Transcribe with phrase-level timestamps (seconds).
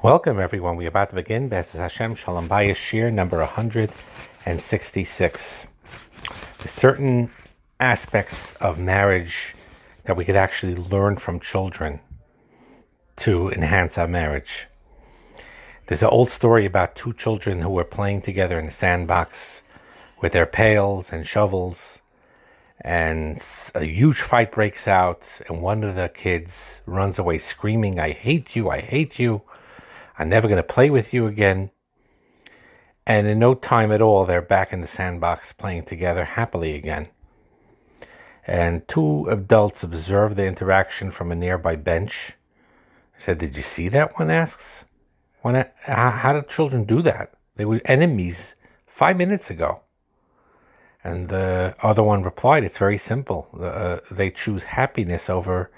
[0.00, 0.76] Welcome, everyone.
[0.76, 5.66] We're about to begin B'ezras Hashem Shalom Bayis Shiur number 166.
[6.58, 7.30] There's certain
[7.80, 9.56] aspects of marriage
[10.04, 11.98] that we could actually learn from children
[13.16, 14.68] to enhance our marriage.
[15.88, 19.62] There's an old story about two children who were playing together in a sandbox
[20.22, 21.98] with their pails and shovels,
[22.80, 23.42] and
[23.74, 28.54] a huge fight breaks out, and one of the kids runs away screaming, I hate
[28.54, 29.42] you, I hate you.
[30.18, 31.70] I'm never going to play with you again.
[33.06, 37.08] And in no time at all, they're back in the sandbox playing together happily again.
[38.46, 42.32] And two adults observe the interaction from a nearby bench.
[43.16, 44.18] I said, Did you see that?
[44.18, 44.84] One asks.
[45.42, 47.32] One, how did children do that?
[47.56, 48.54] They were enemies
[48.86, 49.80] five minutes ago.
[51.04, 53.48] And the other one replied, It's very simple.
[53.58, 55.70] Uh, they choose happiness over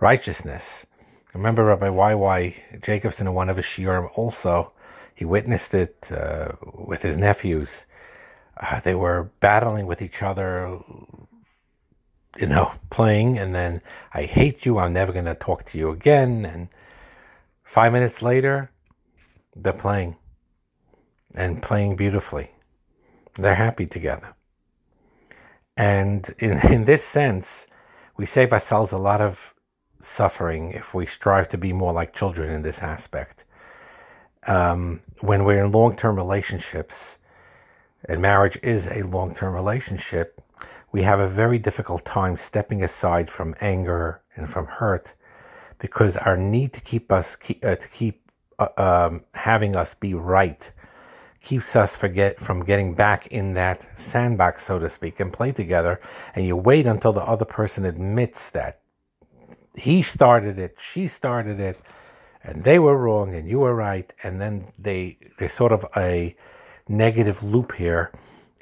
[0.00, 0.86] righteousness.
[1.34, 2.62] Remember Rabbi Y.Y.
[2.82, 4.72] Jacobson in one of his shiurim also,
[5.14, 7.84] he witnessed it uh, with his nephews.
[8.56, 10.78] Uh, they were battling with each other,
[12.36, 13.80] you know, playing, and then
[14.12, 16.44] I hate you, I'm never going to talk to you again.
[16.44, 16.68] And
[17.62, 18.70] five minutes later,
[19.54, 20.16] they're playing
[21.34, 22.50] and playing beautifully.
[23.36, 24.34] They're happy together.
[25.76, 27.66] And in, in this sense,
[28.16, 29.54] we save ourselves a lot of
[30.00, 33.44] suffering if we strive to be more like children in this aspect.
[34.46, 37.18] Um, when we're in long term relationships,
[38.06, 40.40] and marriage is a long term relationship,
[40.92, 45.14] we have a very difficult time stepping aside from anger and from hurt
[45.78, 50.14] because our need to keep us keep, uh, to keep uh, um, having us be
[50.14, 50.72] right
[51.42, 56.00] keeps us forget from getting back in that sandbox, so to speak, and play together.
[56.34, 58.80] And you wait until the other person admits that
[59.80, 61.80] he started it, she started it,
[62.42, 66.34] and they were wrong and you were right, and then they there's sort of a
[66.88, 68.10] negative loop here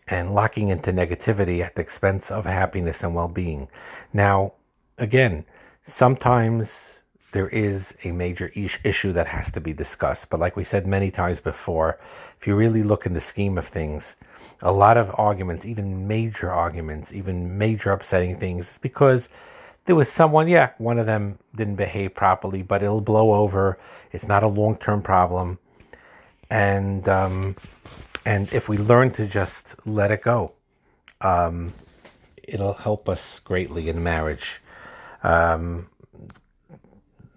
[0.07, 3.69] and locking into negativity at the expense of happiness and well-being.
[4.13, 4.55] Now,
[4.97, 5.45] again,
[5.85, 7.01] sometimes
[7.33, 11.11] there is a major issue that has to be discussed, but like we said many
[11.11, 11.99] times before,
[12.41, 14.17] if you really look in the scheme of things,
[14.63, 19.29] a lot of arguments, even major arguments, even major upsetting things, because
[19.89, 23.79] there was someone, yeah, one of them didn't behave properly, but it'll blow over.
[24.13, 25.59] It's not a long term problem.
[26.51, 27.57] And, um,
[28.27, 30.53] and if we learn to just let it go,
[31.23, 31.73] um,
[32.43, 34.61] it'll help us greatly in marriage.
[35.23, 35.89] Um,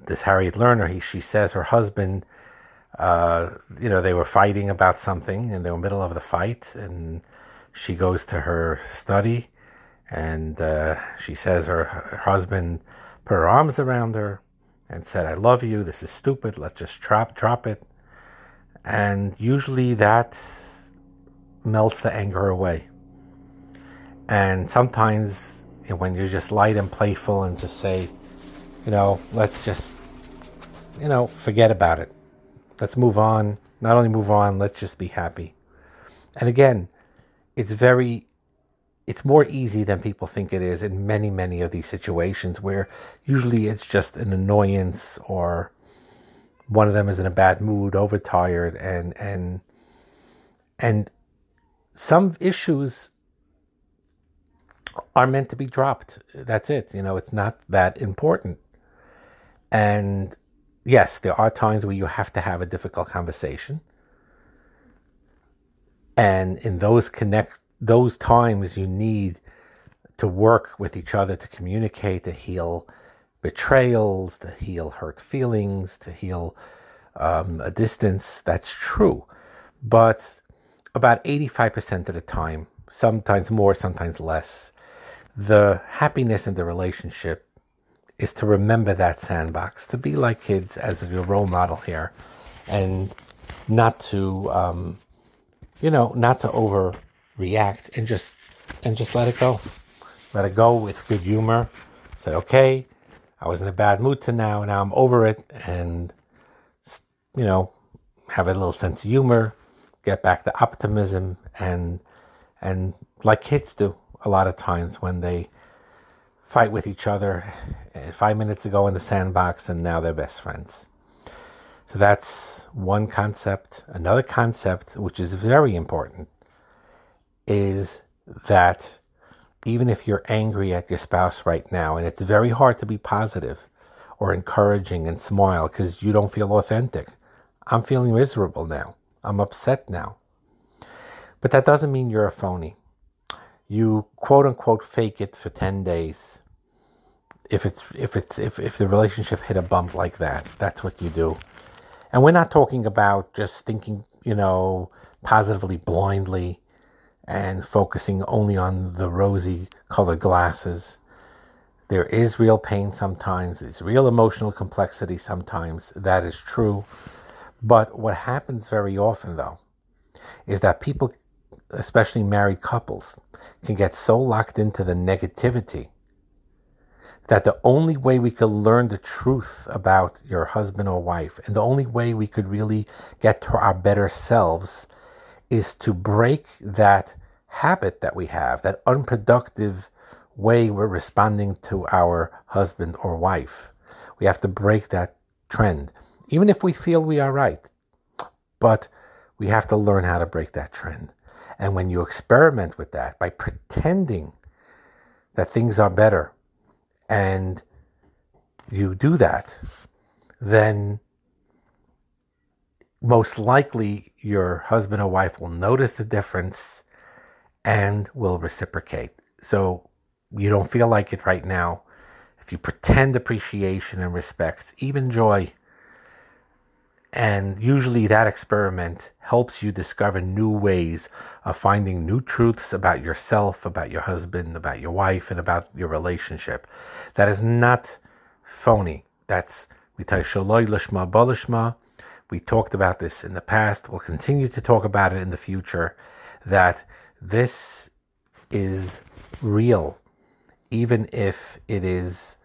[0.08, 2.26] this Harriet Lerner, he, she says her husband,
[3.00, 6.14] uh, you know, they were fighting about something and they were in the middle of
[6.14, 7.22] the fight, and
[7.72, 9.48] she goes to her study
[10.12, 12.82] and uh, she says her, her husband
[13.24, 14.42] put her arms around her
[14.90, 15.86] and said, I love you.
[15.86, 16.58] This is stupid.
[16.58, 17.82] Let's just drop, drop it.
[18.84, 20.36] And usually that
[21.64, 22.90] melts the anger away.
[24.28, 25.52] And sometimes
[25.88, 28.10] when you're just light and playful and just say,
[28.86, 29.94] you know, let's just,
[31.00, 32.12] you know, forget about it.
[32.82, 33.58] Let's move on.
[33.80, 35.54] Not only move on, let's just be happy.
[36.36, 36.90] And again,
[37.56, 38.28] it's very
[39.08, 42.88] it's more easy than people think it is in many, many of these situations where
[43.26, 45.72] usually it's just an annoyance or
[46.68, 49.60] one of them is in a bad mood, overtired, and and
[50.80, 51.10] and
[51.94, 53.10] some issues
[55.16, 56.20] are meant to be dropped.
[56.34, 56.94] That's it.
[56.94, 58.58] You know, it's not that important.
[59.72, 60.36] And
[60.84, 63.82] yes, there are times where you have to have a difficult conversation.
[66.18, 69.40] And in those connect those times you need
[70.18, 72.88] to work with each other to communicate, to heal
[73.42, 76.56] betrayals, to heal hurt feelings, to heal
[77.16, 78.42] um, a distance.
[78.42, 79.26] That's true.
[79.82, 80.42] But
[80.94, 84.72] about 85% of the time, sometimes more, sometimes less,
[85.36, 87.48] the happiness in the relationship
[88.20, 92.12] is to remember that sandbox, to be like kids as your role model here,
[92.68, 93.16] and
[93.68, 95.00] not to, um,
[95.82, 96.94] you know, not to over
[97.42, 98.36] react and just
[98.84, 99.60] and just let it go.
[100.34, 101.70] Let it go with good humor.
[102.20, 102.86] Say, okay,
[103.42, 106.14] I was in a bad mood to now, now I'm over it, and
[107.36, 107.72] you know,
[108.30, 109.56] have a little sense of humor,
[110.06, 112.00] get back to optimism, and
[112.62, 112.94] and
[113.24, 115.50] like kids do a lot of times when they
[116.48, 117.52] fight with each other
[117.96, 120.86] eh, five minutes ago in the sandbox, and now they're best friends.
[121.88, 123.84] So that's one concept.
[123.88, 126.30] Another concept, which is very important,
[127.52, 128.02] is
[128.48, 129.00] that
[129.66, 132.98] even if you're angry at your spouse right now, and it's very hard to be
[132.98, 133.68] positive
[134.20, 137.10] or encouraging and smile because you don't feel authentic.
[137.68, 138.96] I'm feeling miserable now.
[139.24, 140.16] I'm upset now.
[141.42, 142.76] But that doesn't mean you're a phony.
[143.68, 146.40] You quote unquote fake it for 10 days.
[147.50, 151.02] If it's if it's if, if the relationship hit a bump like that, that's what
[151.02, 151.38] you do.
[152.14, 154.90] And we're not talking about just thinking, you know,
[155.24, 156.62] positively blindly
[157.28, 160.98] and focusing only on the rosy colored glasses.
[161.88, 165.92] There is real pain sometimes, there's real emotional complexity sometimes.
[165.96, 166.86] That is true.
[167.62, 169.60] But what happens very often, though,
[170.48, 171.14] is that people,
[171.70, 173.16] especially married couples,
[173.66, 175.90] can get so locked into the negativity
[177.28, 181.56] that the only way we could learn the truth about your husband or wife, and
[181.56, 182.86] the only way we could really
[183.22, 184.88] get to our better selves,
[185.52, 187.14] is to break that
[187.48, 189.90] habit that we have, that unproductive
[190.38, 193.72] way we're responding to our husband or wife.
[194.18, 195.18] We have to break that
[195.50, 195.92] trend,
[196.30, 197.60] even if we feel we are right.
[198.60, 198.88] But
[199.38, 201.12] we have to learn how to break that trend.
[201.60, 204.32] And when you experiment with that by pretending
[205.34, 206.32] that things are better
[207.10, 207.62] and
[208.72, 209.54] you do that,
[210.40, 211.02] then
[213.02, 216.84] most likely your husband or wife will notice the difference
[217.66, 219.12] and will reciprocate.
[219.42, 219.90] So
[220.36, 221.82] you don't feel like it right now.
[222.40, 225.54] If you pretend appreciation and respect, even joy,
[227.14, 231.10] and usually that experiment helps you discover new ways
[231.44, 235.90] of finding new truths about yourself, about your husband, about your wife, and about your
[235.90, 236.68] relationship.
[237.16, 237.98] That is not
[238.44, 239.04] phony.
[239.28, 239.68] That's
[239.98, 241.76] we lishma
[242.32, 243.90] We talked about this in the past.
[243.90, 245.96] We'll continue to talk about it in the future.
[246.46, 246.84] That
[247.22, 247.92] this
[248.50, 249.04] is
[249.42, 250.00] real,
[250.72, 252.38] even if it is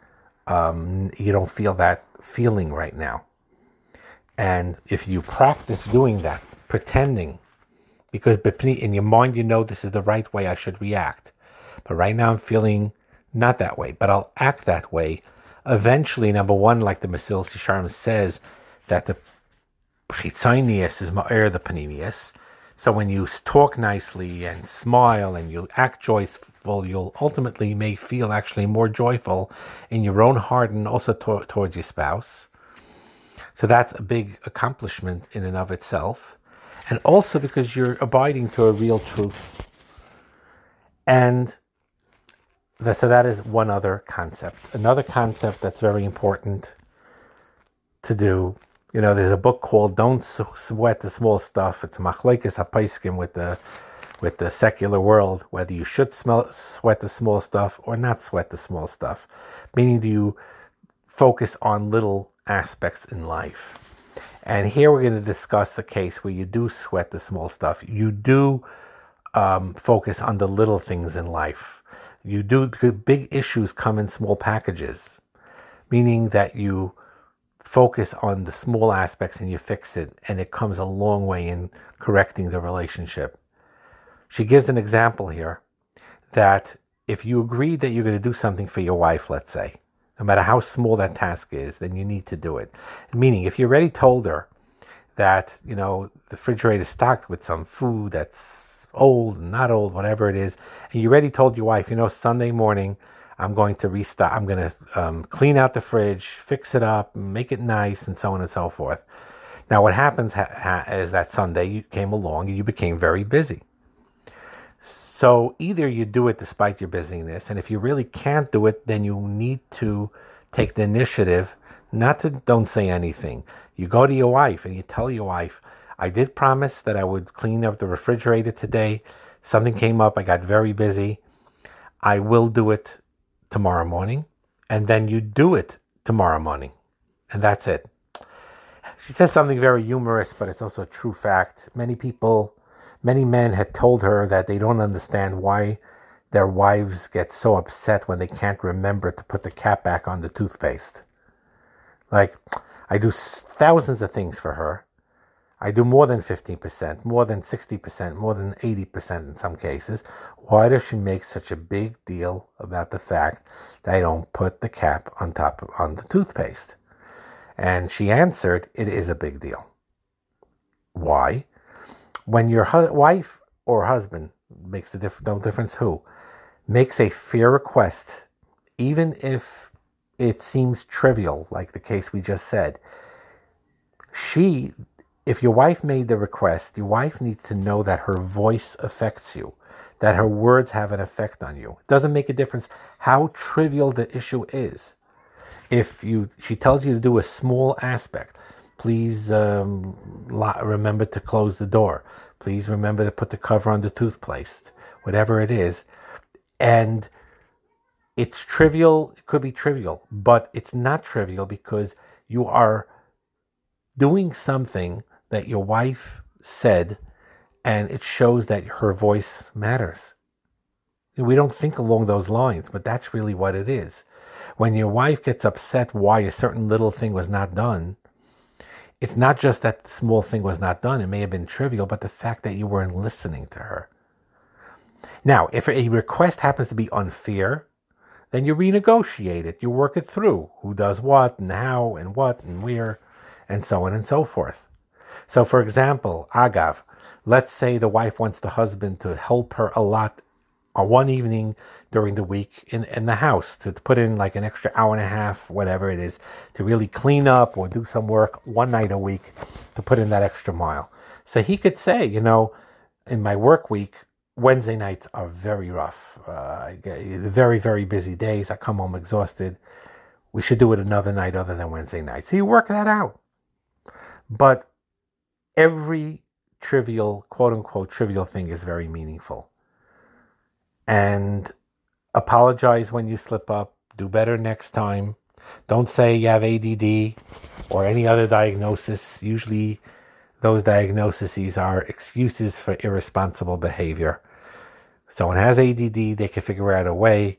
[0.48, 3.24] um, you don't feel that feeling right now.
[4.36, 7.38] And if you practice doing that, pretending,
[8.10, 11.32] because in your mind you know this is the right way I should react,
[11.84, 12.92] but right now I'm feeling
[13.32, 15.22] not that way, but I'll act that way.
[15.64, 18.40] Eventually, number one, like the Mesilas Yesharim says,
[18.88, 19.16] that the
[20.10, 22.32] chitzonius is ma'er the panemius.
[22.76, 28.32] So when you talk nicely and smile and you act joyful, you'll ultimately may feel
[28.32, 29.50] actually more joyful
[29.88, 32.48] in your own heart and also to- towards your spouse.
[33.54, 36.36] So that's a big accomplishment in and of itself.
[36.90, 39.66] And also because you're abiding to a real truth.
[41.06, 41.54] And
[42.82, 44.74] so that is one other concept.
[44.74, 46.74] Another concept that's very important
[48.02, 48.56] to do.
[48.96, 53.34] You know, there's a book called "Don't Sweat the Small Stuff." It's Machlekes Hapaiskim with
[53.34, 53.58] the
[54.22, 58.48] with the secular world, whether you should smell, sweat the small stuff or not sweat
[58.48, 59.28] the small stuff.
[59.76, 60.36] Meaning, do you
[61.06, 63.78] focus on little aspects in life.
[64.44, 67.84] And here we're going to discuss a case where you do sweat the small stuff.
[67.86, 68.64] You do
[69.34, 71.82] um, focus on the little things in life.
[72.24, 72.68] You do,
[73.04, 75.18] big issues come in small packages,
[75.90, 76.94] meaning that you
[77.66, 81.48] focus on the small aspects and you fix it, and it comes a long way
[81.48, 81.68] in
[81.98, 83.38] correcting the relationship.
[84.28, 85.60] She gives an example here
[86.32, 86.76] that
[87.08, 89.74] if you agree that you're going to do something for your wife, let's say,
[90.18, 92.72] no matter how small that task is, then you need to do it.
[93.12, 94.48] Meaning, if you already told her
[95.16, 98.54] that, you know, the refrigerator is stocked with some food that's
[98.94, 100.56] old, not old, whatever it is,
[100.92, 102.96] and you already told your wife, you know, Sunday morning,
[103.38, 107.14] I'm going to restock, I'm going to um, clean out the fridge, fix it up,
[107.14, 109.04] make it nice, and so on and so forth.
[109.70, 113.24] Now, what happens ha- ha- is that Sunday you came along and you became very
[113.24, 113.62] busy.
[115.18, 118.86] So either you do it despite your busyness, and if you really can't do it,
[118.86, 120.10] then you need to
[120.52, 121.56] take the initiative
[121.92, 123.42] not to don't say anything.
[123.76, 125.60] You go to your wife and you tell your wife,
[125.98, 129.02] I did promise that I would clean up the refrigerator today.
[129.42, 131.18] Something came up, I got very busy.
[132.02, 132.98] I will do it
[133.50, 134.24] tomorrow morning.
[134.68, 136.72] And then you do it tomorrow morning.
[137.30, 137.86] And that's it.
[139.06, 141.68] She says something very humorous, but it's also a true fact.
[141.74, 142.56] Many people
[143.06, 145.78] Many men had told her that they don't understand why
[146.32, 150.22] their wives get so upset when they can't remember to put the cap back on
[150.22, 151.04] the toothpaste.
[152.10, 152.36] Like,
[152.90, 154.85] I do thousands of things for her.
[155.60, 160.04] I do more than 15%, more than 60%, more than 80% in some cases.
[160.36, 163.48] Why does she make such a big deal about the fact
[163.84, 166.76] that I don't put the cap on top of, on the toothpaste?
[167.58, 169.66] And she answered, it is a big deal.
[170.92, 171.44] Why?
[172.26, 174.30] when your hu- wife or husband
[174.64, 176.02] makes a diff- no difference who
[176.68, 178.26] makes a fair request,
[178.78, 179.70] even if
[180.18, 182.78] it seems trivial, like the case we just said,
[184.12, 184.72] she
[185.26, 189.36] if your wife made the request, your wife needs to know that her voice affects
[189.36, 189.52] you,
[189.98, 191.72] that her words have an effect on you.
[191.80, 192.68] It doesn't make a difference
[192.98, 194.94] how trivial the issue is.
[195.68, 198.38] If you she tells you to do a small aspect,
[198.78, 199.96] please um,
[200.28, 202.04] remember to close the door.
[202.38, 204.70] Please remember to put the cover on the toothpaste,
[205.02, 205.84] whatever it is.
[206.60, 207.08] And
[208.16, 211.96] it's trivial, it could be trivial, but it's not trivial because
[212.28, 212.86] you are
[213.98, 216.98] doing something that your wife said,
[217.64, 220.14] and it shows that her voice matters.
[221.16, 224.04] We don't think along those lines, but that's really what it is.
[224.56, 227.96] When your wife gets upset why a certain little thing was not done,
[229.00, 231.86] it's not just that the small thing was not done, it may have been trivial,
[231.86, 233.88] but the fact that you weren't listening to her.
[235.24, 237.66] Now, if a request happens to be unfair,
[238.30, 239.58] then you renegotiate it.
[239.60, 243.00] You work it through who does what and how and what and where
[243.48, 244.65] and so on and so forth.
[245.28, 246.76] So, for example, Agav,
[247.24, 250.22] let's say the wife wants the husband to help her a lot
[250.74, 251.56] on one evening
[251.90, 255.02] during the week in, in the house to put in like an extra hour and
[255.04, 256.18] a half, whatever it is,
[256.54, 259.32] to really clean up or do some work one night a week
[259.74, 260.90] to put in that extra mile.
[261.24, 262.54] So he could say, you know,
[263.06, 263.94] in my work week,
[264.36, 266.18] Wednesday nights are very rough.
[266.26, 268.50] Uh, very, very busy days.
[268.50, 269.56] I come home exhausted.
[270.32, 272.26] We should do it another night other than Wednesday night.
[272.26, 273.18] So you work that out.
[274.28, 274.68] But
[275.56, 276.22] every
[276.60, 279.48] trivial, quote unquote, trivial thing is very meaningful
[280.86, 281.52] and
[282.14, 283.74] apologize when you slip up.
[283.96, 285.16] Do better next time.
[285.68, 287.14] Don't say you have ADD
[287.70, 289.22] or any other diagnosis.
[289.22, 289.80] Usually,
[290.42, 294.20] those diagnoses are excuses for irresponsible behavior.
[295.08, 297.38] Someone has ADD, they can figure out a way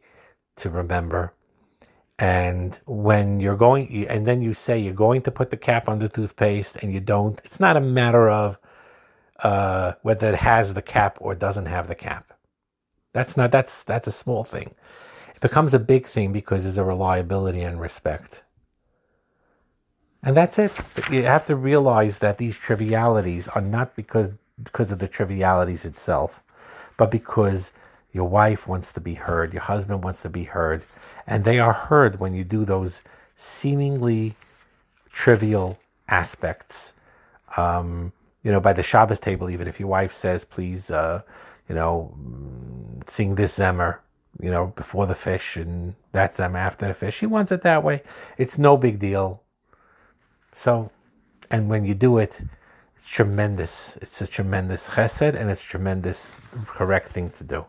[0.58, 1.34] to remember.
[2.20, 6.00] And when you're going, and then you say you're going to put the cap on
[6.00, 8.58] the toothpaste and you don't, it's not a matter of
[9.44, 12.34] uh, whether it has the cap or doesn't have the cap.
[13.14, 14.76] That's not that's that's a small thing.
[15.36, 18.44] It becomes a big thing because there's a reliability and respect.
[20.24, 20.72] And that's it.
[21.12, 24.32] You have to realize that these trivialities are not because
[24.62, 26.42] because of the trivialities itself,
[26.98, 27.72] but because
[28.12, 30.84] your wife wants to be heard, your husband wants to be heard,
[31.26, 33.02] and they are heard when you do those
[33.36, 34.36] seemingly
[35.12, 36.94] trivial aspects.
[37.56, 41.22] Um, you know, by the Shabbos table, even if your wife says, "Please, uh,
[41.68, 42.16] you know,
[43.08, 43.98] sing this Zemer,
[44.40, 47.16] you know, before the fish and that Zemer after the fish.
[47.16, 48.04] She wants it that way.
[48.38, 49.42] It's no big deal.
[50.56, 50.92] So,
[51.50, 52.42] and when you do it,
[52.96, 53.98] it's tremendous.
[54.02, 56.30] It's a tremendous chesed and it's a tremendous
[56.68, 57.66] correct thing to do.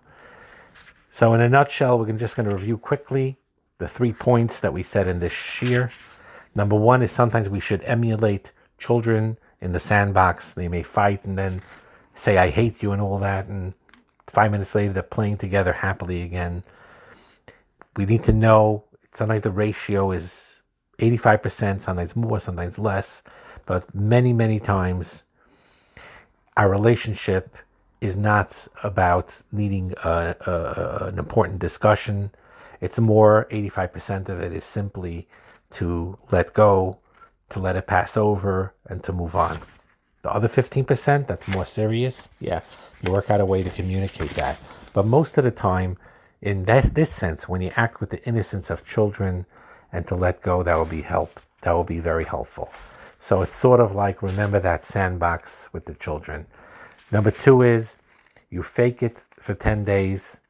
[1.18, 3.38] So, in a nutshell, we're just going to review quickly
[3.78, 5.90] the three points that we said in this shiur.
[6.54, 10.52] Number one is sometimes we should emulate children in the sandbox.
[10.52, 11.60] They may fight and then
[12.14, 13.48] say, I hate you and all that.
[13.48, 13.74] And
[14.28, 16.62] Five minutes later, they're playing together happily again.
[17.96, 20.60] We need to know sometimes the ratio is
[21.00, 23.24] 85%, sometimes more, sometimes less,
[23.66, 25.24] but many, many times
[26.56, 27.56] our relationship
[28.00, 32.30] is not about needing a, a, an important discussion.
[32.80, 35.28] It's more 85% of it is simply
[35.72, 36.98] to let go,
[37.50, 39.60] to let it pass over, and to move on.
[40.22, 42.28] The other 15%, that's more serious.
[42.40, 42.60] Yeah,
[43.02, 44.58] you work out a way to communicate that.
[44.92, 45.96] But most of the time,
[46.40, 49.46] in that this sense, when you act with the innocence of children
[49.92, 51.40] and to let go, that will be help.
[51.62, 52.70] That will be very helpful.
[53.18, 56.46] So it's sort of like remember that sandbox with the children.
[57.10, 57.96] Number two is
[58.50, 60.40] you fake it for 10 days.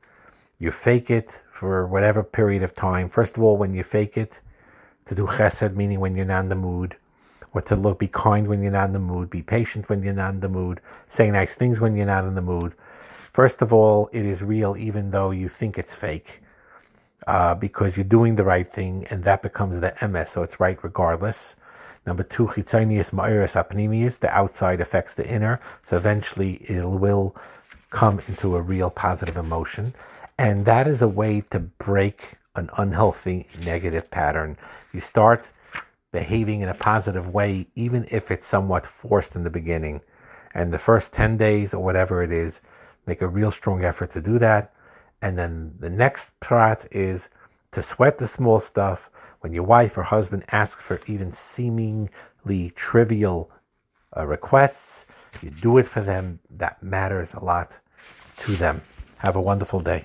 [0.58, 3.08] You fake it for whatever period of time.
[3.08, 4.40] First of all, when you fake it,
[5.08, 6.96] to do chesed, meaning when you're not in the mood
[7.54, 10.12] or to look, be kind when you're not in the mood, be patient when you're
[10.12, 12.74] not in the mood, say nice things when you're not in the mood.
[13.32, 16.42] First of all, it is real even though you think it's fake,
[17.26, 20.78] uh, because you're doing the right thing, and that becomes the emes, so it's right
[20.82, 21.56] regardless.
[22.08, 27.36] Number two, chitzonius ma'iris apnimius, the outside affects the inner, so eventually it will
[27.90, 29.94] come into a real positive emotion.
[30.38, 34.56] And that is a way to break an unhealthy negative pattern.
[34.94, 35.50] You start
[36.10, 40.00] behaving in a positive way, even if it's somewhat forced in the beginning.
[40.54, 42.62] And the first 10 days or whatever it is,
[43.04, 44.72] make a real strong effort to do that.
[45.20, 47.28] And then the next part is
[47.72, 49.10] to sweat the small stuff.
[49.40, 53.50] When your wife or husband asks for even seemingly trivial
[54.16, 55.06] uh, requests,
[55.42, 56.40] you do it for them.
[56.50, 57.78] That matters a lot
[58.38, 58.82] to them.
[59.18, 60.04] Have a wonderful day.